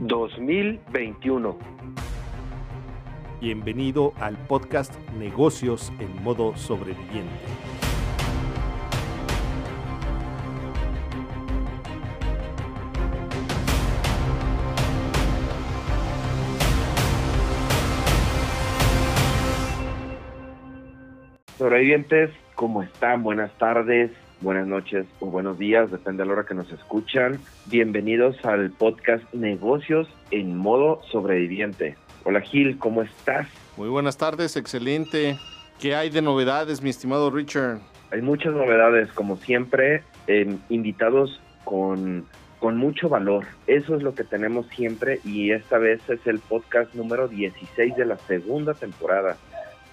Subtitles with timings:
[0.00, 1.58] 2021.
[3.38, 7.28] Bienvenido al podcast Negocios en modo sobreviviente.
[21.58, 23.22] Sobrevivientes, ¿cómo están?
[23.22, 27.38] Buenas tardes, buenas noches o buenos días, depende de la hora que nos escuchan.
[27.66, 31.96] Bienvenidos al podcast Negocios en modo sobreviviente.
[32.24, 33.48] Hola Gil, ¿cómo estás?
[33.76, 35.38] Muy buenas tardes, excelente.
[35.78, 37.80] ¿Qué hay de novedades, mi estimado Richard?
[38.10, 42.26] Hay muchas novedades, como siempre, eh, invitados con,
[42.58, 43.46] con mucho valor.
[43.66, 48.04] Eso es lo que tenemos siempre y esta vez es el podcast número 16 de
[48.04, 49.36] la segunda temporada.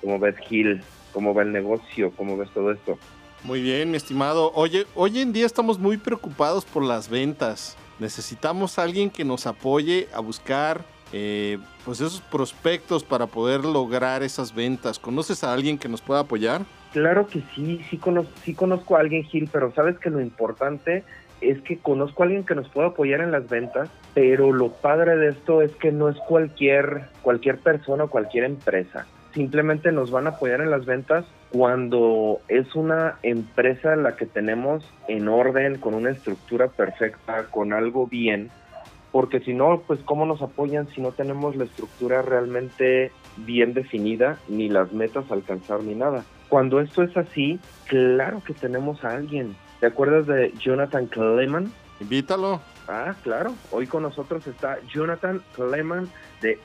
[0.01, 0.81] ¿Cómo ves Gil?
[1.13, 2.11] ¿Cómo va el negocio?
[2.11, 2.97] ¿Cómo ves todo esto?
[3.43, 4.51] Muy bien, mi estimado.
[4.55, 7.77] Oye, hoy en día estamos muy preocupados por las ventas.
[7.99, 10.81] Necesitamos a alguien que nos apoye a buscar
[11.13, 14.99] eh, pues esos prospectos para poder lograr esas ventas.
[14.99, 16.63] ¿Conoces a alguien que nos pueda apoyar?
[16.93, 21.03] Claro que sí, sí conozco, sí conozco a alguien, Gil, pero sabes que lo importante
[21.39, 25.15] es que conozco a alguien que nos pueda apoyar en las ventas, pero lo padre
[25.15, 29.05] de esto es que no es cualquier, cualquier persona o cualquier empresa
[29.37, 34.83] simplemente nos van a apoyar en las ventas cuando es una empresa la que tenemos
[35.07, 38.49] en orden, con una estructura perfecta, con algo bien,
[39.11, 44.37] porque si no, pues cómo nos apoyan si no tenemos la estructura realmente bien definida,
[44.47, 46.23] ni las metas a alcanzar, ni nada.
[46.49, 49.55] Cuando esto es así, claro que tenemos a alguien.
[49.79, 51.71] ¿Te acuerdas de Jonathan Cleman?
[51.99, 52.61] Invítalo.
[52.87, 53.53] Ah, claro.
[53.71, 56.09] Hoy con nosotros está Jonathan Cleman
[56.41, 56.59] de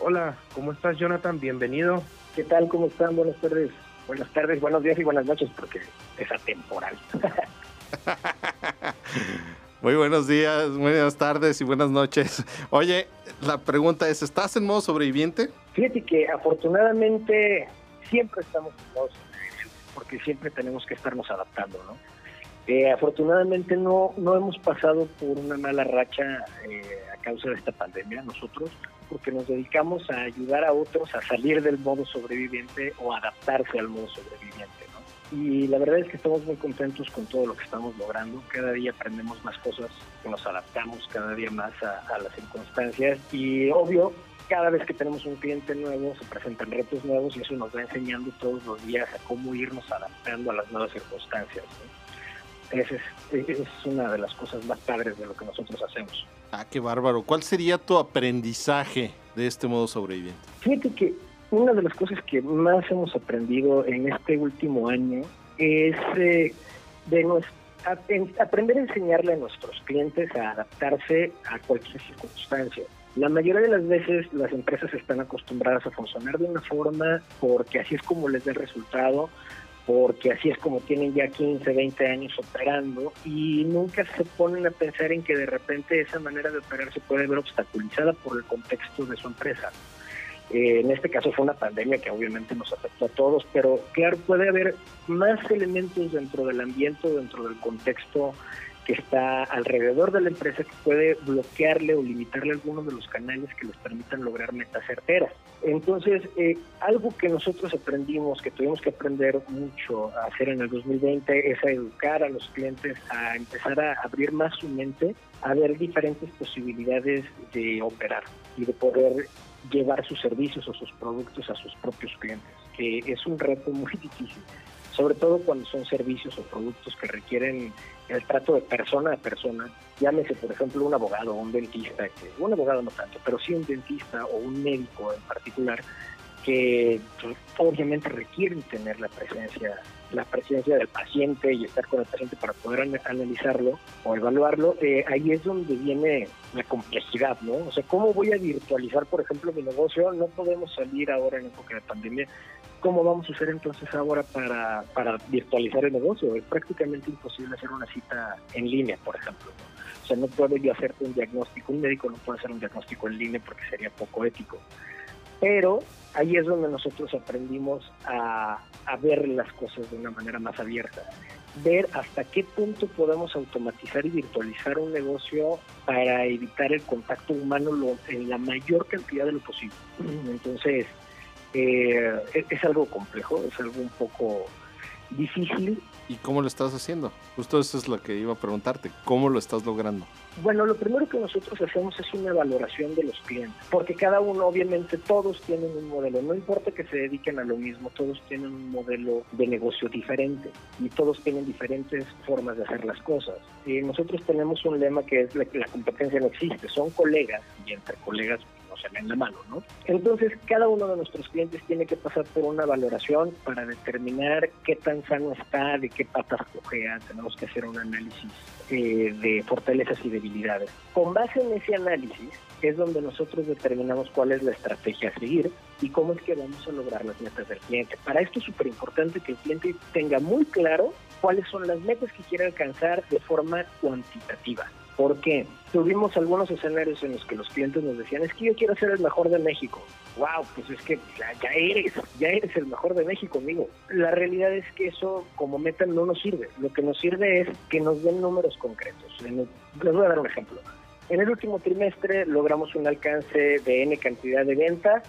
[0.00, 1.38] Hola, ¿cómo estás Jonathan?
[1.38, 2.02] Bienvenido.
[2.34, 2.68] ¿Qué tal?
[2.68, 3.14] ¿Cómo están?
[3.14, 3.70] Buenas tardes.
[4.10, 5.78] Buenas tardes, buenos días y buenas noches porque
[6.18, 6.98] es atemporal.
[9.82, 12.44] Muy buenos días, buenas tardes y buenas noches.
[12.70, 13.06] Oye,
[13.40, 15.50] la pregunta es, ¿estás en modo sobreviviente?
[15.74, 17.68] Fíjate que afortunadamente
[18.08, 21.96] siempre estamos en modo sobreviviente porque siempre tenemos que estarnos adaptando, ¿no?
[22.66, 26.82] Eh, afortunadamente no, no hemos pasado por una mala racha eh,
[27.16, 28.72] a causa de esta pandemia nosotros,
[29.10, 33.88] porque nos dedicamos a ayudar a otros a salir del modo sobreviviente o adaptarse al
[33.88, 34.86] modo sobreviviente.
[34.92, 35.36] ¿no?
[35.36, 38.42] Y la verdad es que estamos muy contentos con todo lo que estamos logrando.
[38.48, 39.90] Cada día aprendemos más cosas,
[40.24, 44.12] nos adaptamos cada día más a, las circunstancias y obvio
[44.48, 47.82] cada vez que tenemos un cliente nuevo se presentan retos nuevos y eso nos va
[47.82, 51.64] enseñando todos los días a cómo irnos adaptando a las nuevas circunstancias.
[52.70, 52.94] Esa
[53.32, 56.26] es, es, una de las cosas más padres de lo que nosotros hacemos.
[56.52, 57.22] Ah, qué bárbaro.
[57.22, 60.40] ¿Cuál sería tu aprendizaje de este modo sobreviviente?
[60.60, 61.14] Fíjate que
[61.50, 65.22] una de las cosas que más hemos aprendido en este último año
[65.58, 66.54] es eh,
[67.06, 67.52] de nuestro,
[67.86, 72.84] a, en, aprender a enseñarle a nuestros clientes a adaptarse a cualquier circunstancia.
[73.16, 77.80] La mayoría de las veces las empresas están acostumbradas a funcionar de una forma porque
[77.80, 79.28] así es como les da el resultado,
[79.92, 84.70] porque así es como tienen ya 15, 20 años operando y nunca se ponen a
[84.70, 88.44] pensar en que de repente esa manera de operar se puede ver obstaculizada por el
[88.44, 89.72] contexto de su empresa.
[90.50, 94.16] Eh, en este caso fue una pandemia que obviamente nos afectó a todos, pero claro,
[94.18, 94.76] puede haber
[95.08, 98.32] más elementos dentro del ambiente, dentro del contexto
[98.86, 103.54] que está alrededor de la empresa que puede bloquearle o limitarle algunos de los canales
[103.54, 105.32] que les permitan lograr metas certeras.
[105.62, 110.70] Entonces, eh, algo que nosotros aprendimos, que tuvimos que aprender mucho a hacer en el
[110.70, 115.52] 2020, es a educar a los clientes, a empezar a abrir más su mente, a
[115.54, 118.24] ver diferentes posibilidades de operar
[118.56, 119.26] y de poder
[119.70, 123.92] llevar sus servicios o sus productos a sus propios clientes, que es un reto muy
[123.92, 124.42] difícil
[125.00, 127.72] sobre todo cuando son servicios o productos que requieren
[128.08, 129.66] el trato de persona a persona,
[129.98, 133.54] llámese por ejemplo un abogado o un dentista, que, un abogado no tanto, pero sí
[133.54, 135.82] un dentista o un médico en particular,
[136.44, 139.80] que pues, obviamente requieren tener la presencia
[140.12, 145.04] la presencia del paciente y estar con el paciente para poder analizarlo o evaluarlo, eh,
[145.08, 147.54] ahí es donde viene la complejidad, ¿no?
[147.68, 150.12] O sea, ¿cómo voy a virtualizar, por ejemplo, mi negocio?
[150.12, 152.28] No podemos salir ahora en época de pandemia.
[152.80, 156.34] ¿Cómo vamos a hacer entonces ahora para, para virtualizar el negocio?
[156.34, 159.50] Es prácticamente imposible hacer una cita en línea, por ejemplo.
[160.02, 163.08] O sea, no puedo yo hacerte un diagnóstico, un médico no puede hacer un diagnóstico
[163.08, 164.58] en línea porque sería poco ético.
[165.40, 165.80] Pero
[166.14, 171.02] ahí es donde nosotros aprendimos a, a, ver las cosas de una manera más abierta,
[171.64, 177.72] ver hasta qué punto podemos automatizar y virtualizar un negocio para evitar el contacto humano
[177.72, 179.74] lo, en la mayor cantidad de lo posible.
[180.26, 180.86] Entonces,
[181.54, 184.46] eh, es, es, algo complejo, es algo un poco
[185.10, 187.12] difícil, ¿Y cómo lo estás haciendo?
[187.36, 188.90] Justo eso es lo que iba a preguntarte.
[189.04, 190.04] ¿Cómo lo estás logrando?
[190.42, 194.44] Bueno, lo primero que nosotros hacemos es una valoración de los clientes, porque cada uno,
[194.44, 196.20] obviamente, todos tienen un modelo.
[196.20, 200.50] No importa que se dediquen a lo mismo, todos tienen un modelo de negocio diferente
[200.80, 203.36] y todos tienen diferentes formas de hacer las cosas.
[203.64, 207.74] Y nosotros tenemos un lema que es la, la competencia no existe, son colegas y
[207.74, 208.40] entre colegas
[208.88, 209.62] ven la mano, ¿no?
[209.84, 214.76] Entonces, cada uno de nuestros clientes tiene que pasar por una valoración para determinar qué
[214.76, 218.30] tan sano está, de qué patas cojea, tenemos que hacer un análisis
[218.70, 220.70] eh, de fortalezas y debilidades.
[220.92, 222.30] Con base en ese análisis
[222.62, 225.50] es donde nosotros determinamos cuál es la estrategia a seguir
[225.80, 227.96] y cómo es que vamos a lograr las metas del cliente.
[228.04, 232.12] Para esto es súper importante que el cliente tenga muy claro cuáles son las metas
[232.12, 234.66] que quiere alcanzar de forma cuantitativa.
[235.00, 238.74] Porque tuvimos algunos escenarios en los que los clientes nos decían, es que yo quiero
[238.74, 239.82] ser el mejor de México.
[240.18, 243.66] Wow, pues es que ya, eres, ya eres el mejor de México, amigo.
[243.88, 246.50] La realidad es que eso como meta no nos sirve.
[246.58, 249.22] Lo que nos sirve es que nos den números concretos.
[249.22, 250.60] Les voy a dar un ejemplo.
[251.08, 255.02] En el último trimestre logramos un alcance de N cantidad de ventas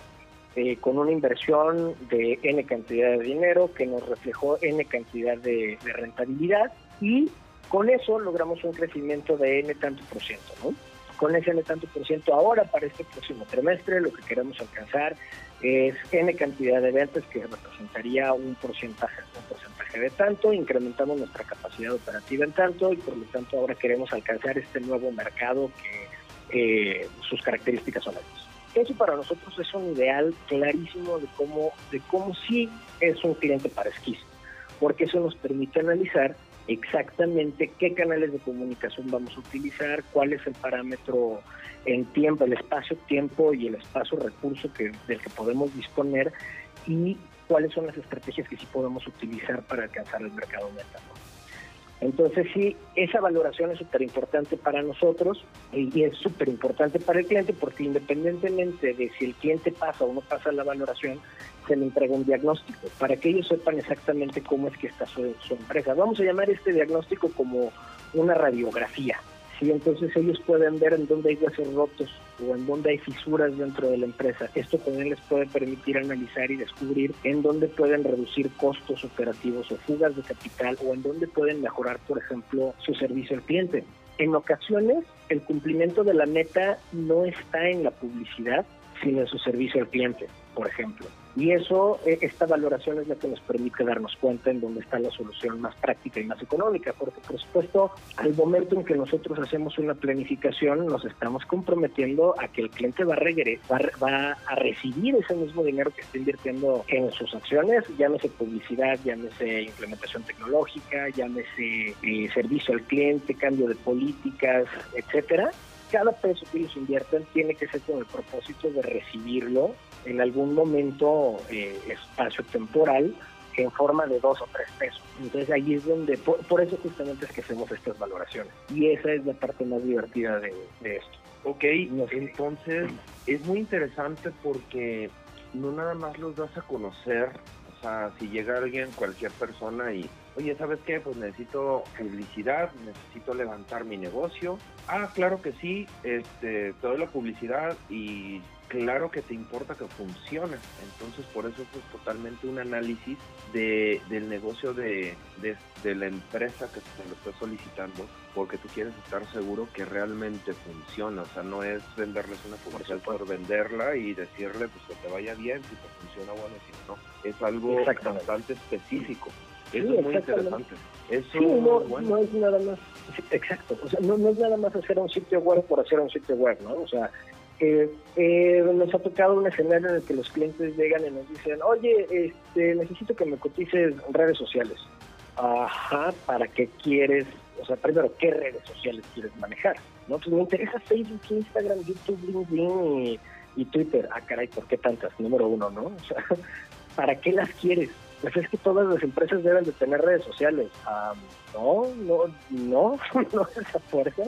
[0.56, 5.78] eh, con una inversión de N cantidad de dinero que nos reflejó N cantidad de
[5.84, 6.72] rentabilidad
[7.02, 7.30] y
[7.72, 10.74] con eso logramos un crecimiento de N tanto por ciento, ¿no?
[11.16, 15.16] Con ese N tanto por ciento ahora para este próximo trimestre lo que queremos alcanzar
[15.62, 21.46] es N cantidad de ventas que representaría un porcentaje, un porcentaje de tanto, incrementamos nuestra
[21.46, 27.02] capacidad operativa en tanto y por lo tanto ahora queremos alcanzar este nuevo mercado que
[27.04, 28.48] eh, sus características son estas.
[28.76, 32.70] Eso para nosotros es un ideal clarísimo de cómo, de cómo sí
[33.00, 34.20] es un cliente para esquís,
[34.78, 36.36] porque eso nos permite analizar
[36.68, 41.42] exactamente qué canales de comunicación vamos a utilizar, cuál es el parámetro
[41.86, 46.32] en tiempo, el espacio-tiempo y el espacio-recurso que, del que podemos disponer
[46.88, 47.18] y
[47.48, 51.00] cuáles son las estrategias que sí podemos utilizar para alcanzar el mercado meta.
[52.02, 57.28] Entonces sí, esa valoración es súper importante para nosotros y es súper importante para el
[57.28, 61.20] cliente porque independientemente de si el cliente pasa o no pasa la valoración,
[61.68, 65.36] se le entrega un diagnóstico para que ellos sepan exactamente cómo es que está su,
[65.48, 65.94] su empresa.
[65.94, 67.72] Vamos a llamar este diagnóstico como
[68.14, 69.20] una radiografía
[69.62, 72.10] y entonces ellos pueden ver en dónde hay huesos rotos
[72.44, 74.50] o en dónde hay fisuras dentro de la empresa.
[74.56, 79.78] Esto también les puede permitir analizar y descubrir en dónde pueden reducir costos operativos o
[79.78, 83.84] fugas de capital o en dónde pueden mejorar, por ejemplo, su servicio al cliente.
[84.18, 88.66] En ocasiones, el cumplimiento de la meta no está en la publicidad,
[89.04, 91.06] sino en su servicio al cliente, por ejemplo.
[91.36, 95.00] Y eso, eh, esta valoración es la que nos permite darnos cuenta en dónde está
[95.00, 99.40] la solución más práctica y más económica, porque por supuesto, al momento en que nosotros
[99.40, 104.56] hacemos una planificación, nos estamos comprometiendo a que el cliente va a regresar, va a
[104.56, 111.10] recibir ese mismo dinero que está invirtiendo en sus acciones, llámese publicidad, llámese implementación tecnológica,
[111.10, 115.52] llámese eh, servicio al cliente, cambio de políticas, etcétera
[115.92, 120.56] cada peso que ellos inviertan tiene que ser con el propósito de recibirlo en algún
[120.56, 123.14] momento eh, espacio temporal
[123.58, 125.02] en forma de dos o tres pesos.
[125.22, 128.54] Entonces ahí es donde, por, eso justamente es que hacemos estas valoraciones.
[128.70, 131.18] Y esa es la parte más divertida de, esto.
[131.44, 132.90] Ok, entonces
[133.28, 135.10] es muy interesante porque
[135.54, 137.32] no nada más los das a conocer,
[137.82, 141.00] sea, si llega alguien, cualquier persona y oye, ¿sabes qué?
[141.00, 144.58] Pues necesito publicidad, necesito levantar mi negocio.
[144.88, 148.42] Ah, claro que sí, este, te doy la publicidad y
[148.72, 150.56] claro que te importa que funcione.
[150.82, 153.18] Entonces, por eso es totalmente un análisis
[153.52, 158.94] de, del negocio de, de, la empresa que te lo está solicitando, porque tú quieres
[159.04, 161.24] estar seguro que realmente funciona.
[161.24, 165.36] O sea, no es venderles una comercial por venderla y decirle pues que te vaya
[165.36, 167.30] bien, si te funciona bueno, si no.
[167.30, 169.30] Es algo bastante específico.
[169.74, 170.76] Eso es muy interesante.
[171.10, 172.80] Eso no, es nada más,
[173.32, 176.10] exacto, o sea, no, no, es nada más hacer un sitio web por hacer un
[176.10, 176.74] sitio web, ¿no?
[176.76, 177.12] O sea,
[177.62, 181.60] eh, nos ha tocado un escenario en el que los clientes llegan y nos dicen,
[181.64, 184.78] oye, este, necesito que me cotices redes sociales.
[185.38, 187.26] Ajá, ¿para qué quieres?
[187.62, 189.78] O sea, primero, ¿qué redes sociales quieres manejar?
[190.08, 190.18] ¿No?
[190.18, 193.20] Pues me interesa Facebook, Instagram, YouTube, LinkedIn
[193.56, 194.10] y Twitter.
[194.12, 195.18] Ah, caray, ¿por qué tantas?
[195.20, 195.84] Número uno, ¿no?
[195.96, 196.24] O sea,
[196.96, 197.90] ¿para qué las quieres?
[198.22, 200.68] Pues es que todas las empresas deben de tener redes sociales.
[201.54, 203.00] no, no, no,
[203.34, 204.24] no es a fuerza.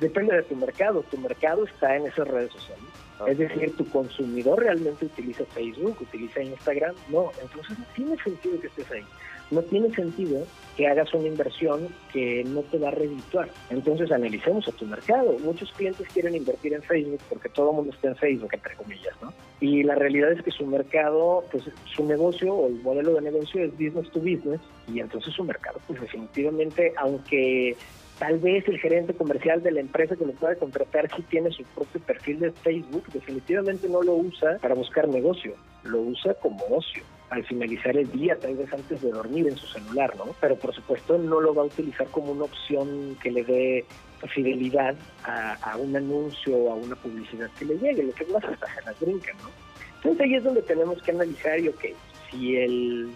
[0.00, 1.04] Depende de tu mercado.
[1.10, 2.84] Tu mercado está en esas redes sociales.
[3.26, 6.94] Es decir, tu consumidor realmente utiliza Facebook, utiliza Instagram.
[7.08, 9.04] No, entonces no tiene sentido que estés ahí.
[9.50, 10.44] No tiene sentido
[10.76, 13.48] que hagas una inversión que no te va a redituar.
[13.70, 15.36] Entonces analicemos a tu mercado.
[15.42, 19.14] Muchos clientes quieren invertir en Facebook porque todo el mundo está en Facebook, entre comillas,
[19.22, 19.32] ¿no?
[19.60, 23.64] Y la realidad es que su mercado, pues su negocio o el modelo de negocio
[23.64, 24.60] es business to business
[24.92, 27.74] y entonces su mercado, pues definitivamente, aunque
[28.18, 31.62] tal vez el gerente comercial de la empresa que lo pueda contratar sí tiene su
[31.74, 37.02] propio perfil de Facebook, definitivamente no lo usa para buscar negocio, lo usa como ocio
[37.30, 40.26] al finalizar el día, tal vez antes de dormir en su celular, ¿no?
[40.40, 43.84] Pero por supuesto no lo va a utilizar como una opción que le dé
[44.34, 48.66] fidelidad a, un anuncio o a una publicidad que le llegue, lo que más hasta
[48.74, 49.50] se las brincan, ¿no?
[49.96, 51.84] Entonces ahí es donde tenemos que analizar y, ok,
[52.30, 53.10] si el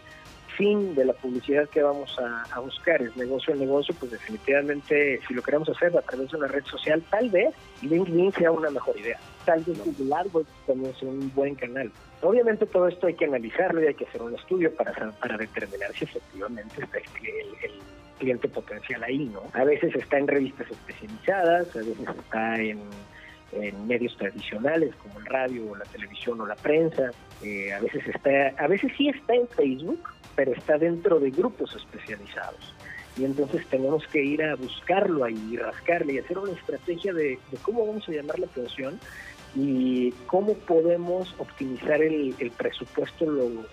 [0.61, 5.33] fin de la publicidad que vamos a, buscar es negocio a negocio, pues definitivamente si
[5.33, 8.99] lo queremos hacer a través de una red social, tal vez LinkedIn sea una mejor
[8.99, 9.19] idea.
[9.47, 11.91] Tal vez Google AdWords también sea un buen canal.
[12.21, 15.95] Obviamente todo esto hay que analizarlo y hay que hacer un estudio para, para determinar
[15.95, 17.81] si efectivamente está el,
[18.19, 19.41] cliente potencial ahí, ¿no?
[19.55, 22.81] A veces está en revistas especializadas, a veces está en,
[23.89, 27.11] medios tradicionales como el radio o la televisión o la prensa,
[27.43, 30.01] eh, a veces está, a veces sí está en Facebook,
[30.41, 32.75] pero está dentro de grupos especializados.
[33.19, 37.59] Y entonces tenemos que ir a buscarlo ahí, rascarle y hacer una estrategia de, de
[37.61, 38.99] cómo vamos a llamar la atención
[39.55, 43.27] y cómo podemos optimizar el, presupuesto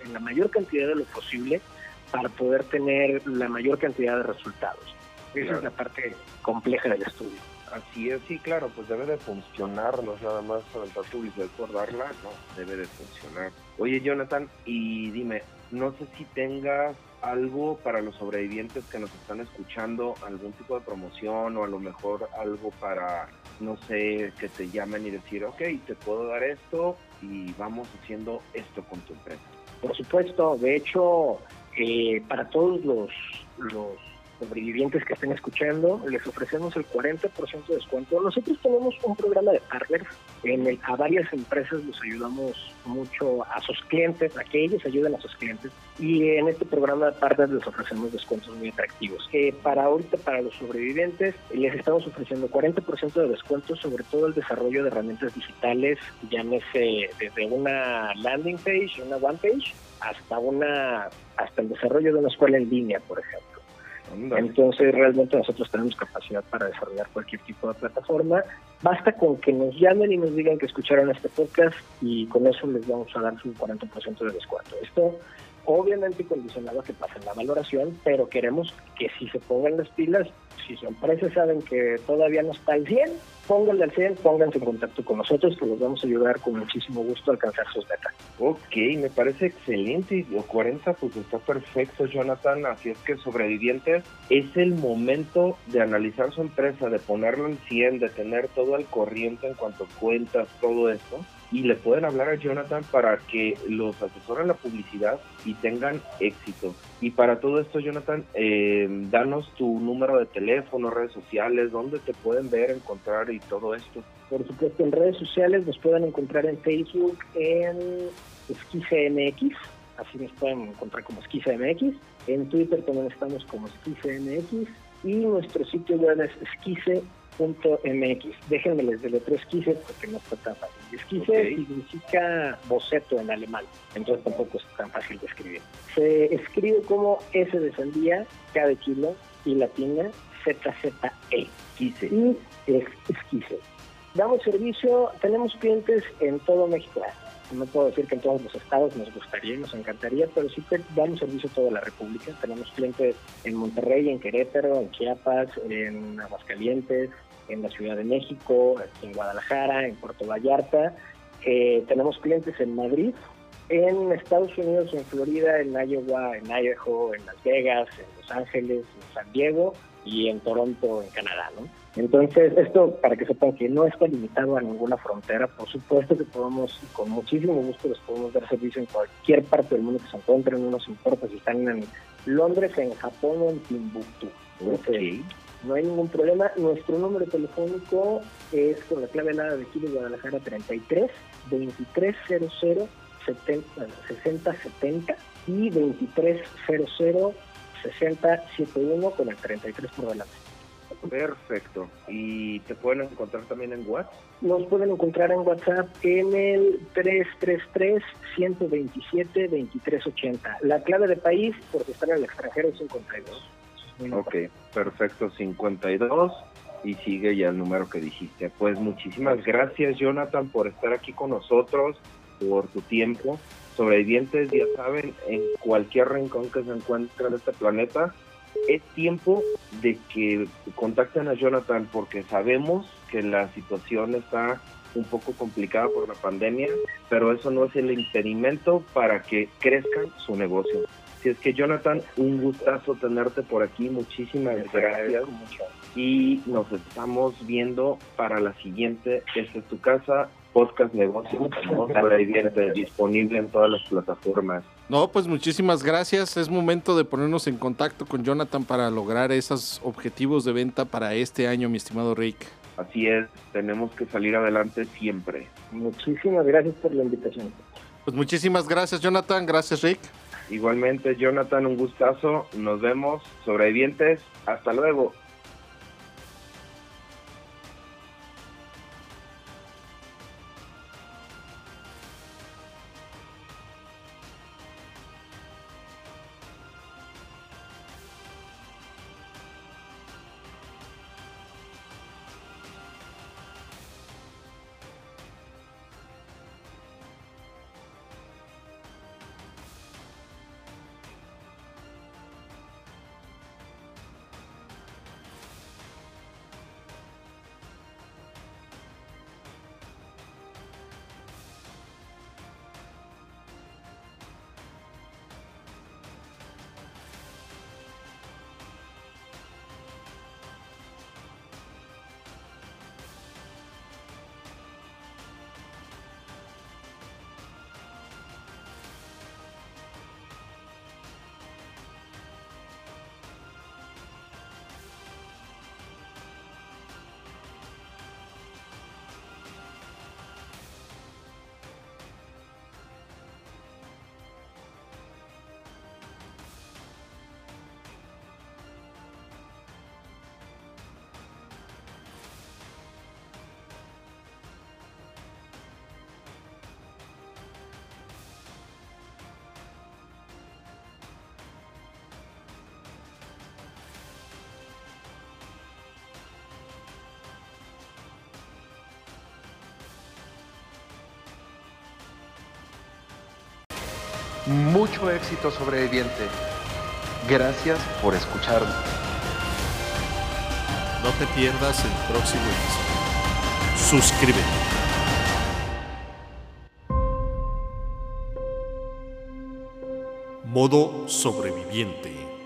[0.04, 1.62] en la mayor cantidad de lo posible
[2.10, 4.94] para poder tener la mayor cantidad de resultados.
[5.34, 7.38] Esa es la parte compleja del estudio.
[7.72, 11.72] Así es, sí, claro, pues debe de funcionar, no es nada más aventar publicidad por
[11.72, 13.52] darla, no, debe de funcionar.
[13.78, 19.40] Oye, Jonathan, y dime, no sé si tengas algo para los sobrevivientes que nos están
[19.40, 23.28] escuchando, algún tipo de promoción o a lo mejor algo para,
[23.60, 28.40] no sé, que te llamen y decir, ok, te puedo dar esto y vamos haciendo
[28.54, 29.42] esto con tu empresa.
[29.80, 31.40] Por supuesto, de hecho,
[31.76, 33.10] eh, para todos los,
[33.58, 33.96] los
[34.38, 38.20] sobrevivientes que estén escuchando, les ofrecemos el 40% de descuento.
[38.20, 40.06] Nosotros tenemos un programa de partners
[40.44, 45.14] en el a varias empresas los ayudamos mucho a sus clientes, a que ellos ayuden
[45.14, 49.28] a sus clientes y en este programa de partners les ofrecemos descuentos muy atractivos.
[49.32, 54.34] Eh, para ahorita, para los sobrevivientes, les estamos ofreciendo 40% de descuento sobre todo el
[54.34, 55.98] desarrollo de herramientas digitales,
[56.30, 62.28] llámese desde una landing page, una one page, hasta una hasta el desarrollo de una
[62.28, 63.47] escuela en línea, por ejemplo.
[64.36, 68.42] Entonces realmente nosotros tenemos capacidad para desarrollar cualquier tipo de plataforma.
[68.82, 72.66] Basta con que nos llamen y nos digan que escucharon este podcast y con eso
[72.66, 74.76] les vamos a dar su 40% de descuento.
[74.82, 75.18] Esto
[75.64, 80.26] obviamente condicionado a que pasen la valoración, pero queremos que si se pongan las pilas,
[80.66, 83.10] si su empresa saben que todavía no está al 100,
[83.48, 87.02] pónganle al 100, pónganse en contacto con nosotros, que los vamos a ayudar con muchísimo
[87.02, 88.14] gusto a alcanzar sus metas.
[88.38, 94.04] Ok, me parece excelente y los 40 pues está perfecto, Jonathan, así es que sobrevivientes,
[94.28, 98.84] es el momento de analizar su empresa, de ponerlo al 100, de tener todo al
[98.84, 104.00] corriente en cuanto cuentas, todo esto y le pueden hablar a Jonathan para que los
[104.02, 106.74] asesoren la publicidad y tengan éxito.
[107.00, 112.12] Y para todo esto, Jonathan, eh, danos tu número de teléfono, redes sociales, dónde te
[112.12, 114.02] pueden ver, encontrar y todo esto.
[114.30, 118.08] Por supuesto, en redes sociales nos pueden encontrar en Facebook en
[118.48, 119.56] EsquiceMX,
[119.96, 121.96] así nos pueden encontrar como EsquiceMX.
[122.26, 124.68] En Twitter también estamos como EsquiceMX
[125.04, 127.02] y nuestro sitio web es esquice
[127.38, 128.26] .mx.
[128.48, 130.76] Déjenme les deletreo esquice porque no está tan fácil.
[130.92, 133.64] Esquice significa boceto en alemán,
[133.94, 135.62] entonces tampoco es tan fácil de escribir.
[135.94, 139.14] Se escribe como S de sandía, K de kilo
[139.44, 140.10] y latina
[140.44, 140.92] ZZE.
[141.30, 142.06] Esquice.
[142.06, 143.58] Y es esquice.
[144.14, 147.02] Damos servicio, tenemos clientes en todo México.
[147.52, 150.62] No puedo decir que en todos los estados nos gustaría y nos encantaría, pero sí
[150.68, 152.32] que damos servicio a toda la República.
[152.40, 157.10] Tenemos clientes en Monterrey, en Querétaro, en Chiapas, en Aguascalientes,
[157.48, 160.94] en la Ciudad de México, en Guadalajara, en Puerto Vallarta.
[161.44, 163.14] Eh, tenemos clientes en Madrid,
[163.68, 168.84] en Estados Unidos, en Florida, en Iowa, en Idaho, en Las Vegas, en Los Ángeles,
[168.96, 171.68] en San Diego y en Toronto, en Canadá, ¿no?
[171.96, 176.24] Entonces, esto para que sepan que no está limitado a ninguna frontera, por supuesto que
[176.24, 180.16] podemos, con muchísimo gusto les podemos dar servicio en cualquier parte del mundo que se
[180.16, 181.84] encuentren, no nos importa si están en
[182.26, 184.28] Londres, en Japón o en Timbuktu.
[184.60, 185.24] Okay
[185.64, 186.50] no hay ningún problema.
[186.56, 188.20] Nuestro número telefónico
[188.52, 191.10] es con la clave helada de Chile Guadalajara 33
[191.50, 192.88] 2300
[193.28, 195.16] 70, 6070
[195.46, 197.34] y 2300
[197.82, 200.32] 6071 con el 33 por delante.
[201.08, 201.88] Perfecto.
[202.08, 204.12] ¿Y te pueden encontrar también en WhatsApp?
[204.40, 206.80] Nos pueden encontrar en WhatsApp en el
[208.38, 210.58] 333-127-2380.
[210.62, 213.50] La clave de país, porque están en el extranjero, es 52.
[214.12, 214.34] Ok,
[214.72, 216.32] perfecto, 52
[216.84, 218.50] y sigue ya el número que dijiste.
[218.50, 221.96] Pues muchísimas gracias Jonathan por estar aquí con nosotros,
[222.40, 223.38] por tu tiempo.
[223.76, 228.14] Sobrevivientes, ya saben, en cualquier rincón que se encuentre de este planeta,
[228.66, 229.42] es tiempo
[229.80, 234.60] de que contacten a Jonathan porque sabemos que la situación está
[234.94, 236.68] un poco complicada por la pandemia,
[237.08, 240.80] pero eso no es el impedimento para que crezca su negocio.
[241.22, 245.24] Si es que Jonathan, un gustazo tenerte por aquí, muchísimas gracias.
[245.96, 249.24] Y nos estamos viendo para la siguiente.
[249.34, 250.28] Esta es tu casa,
[250.58, 251.48] podcast negocio,
[252.74, 254.64] disponible en todas las plataformas.
[254.88, 256.36] No, pues muchísimas gracias.
[256.36, 261.14] Es momento de ponernos en contacto con Jonathan para lograr esos objetivos de venta para
[261.14, 262.48] este año, mi estimado Rick.
[262.76, 265.46] Así es, tenemos que salir adelante siempre.
[265.70, 267.52] Muchísimas gracias por la invitación.
[268.04, 269.46] Pues muchísimas gracias, Jonathan.
[269.46, 270.00] Gracias, Rick.
[270.50, 272.48] Igualmente, Jonathan, un gustazo.
[272.56, 274.20] Nos vemos, sobrevivientes.
[274.44, 275.12] Hasta luego.
[374.48, 376.26] Mucho éxito sobreviviente.
[377.28, 378.74] Gracias por escucharnos.
[381.02, 384.00] No te pierdas el próximo episodio.
[384.00, 384.42] Suscríbete.
[390.46, 392.37] Modo sobreviviente.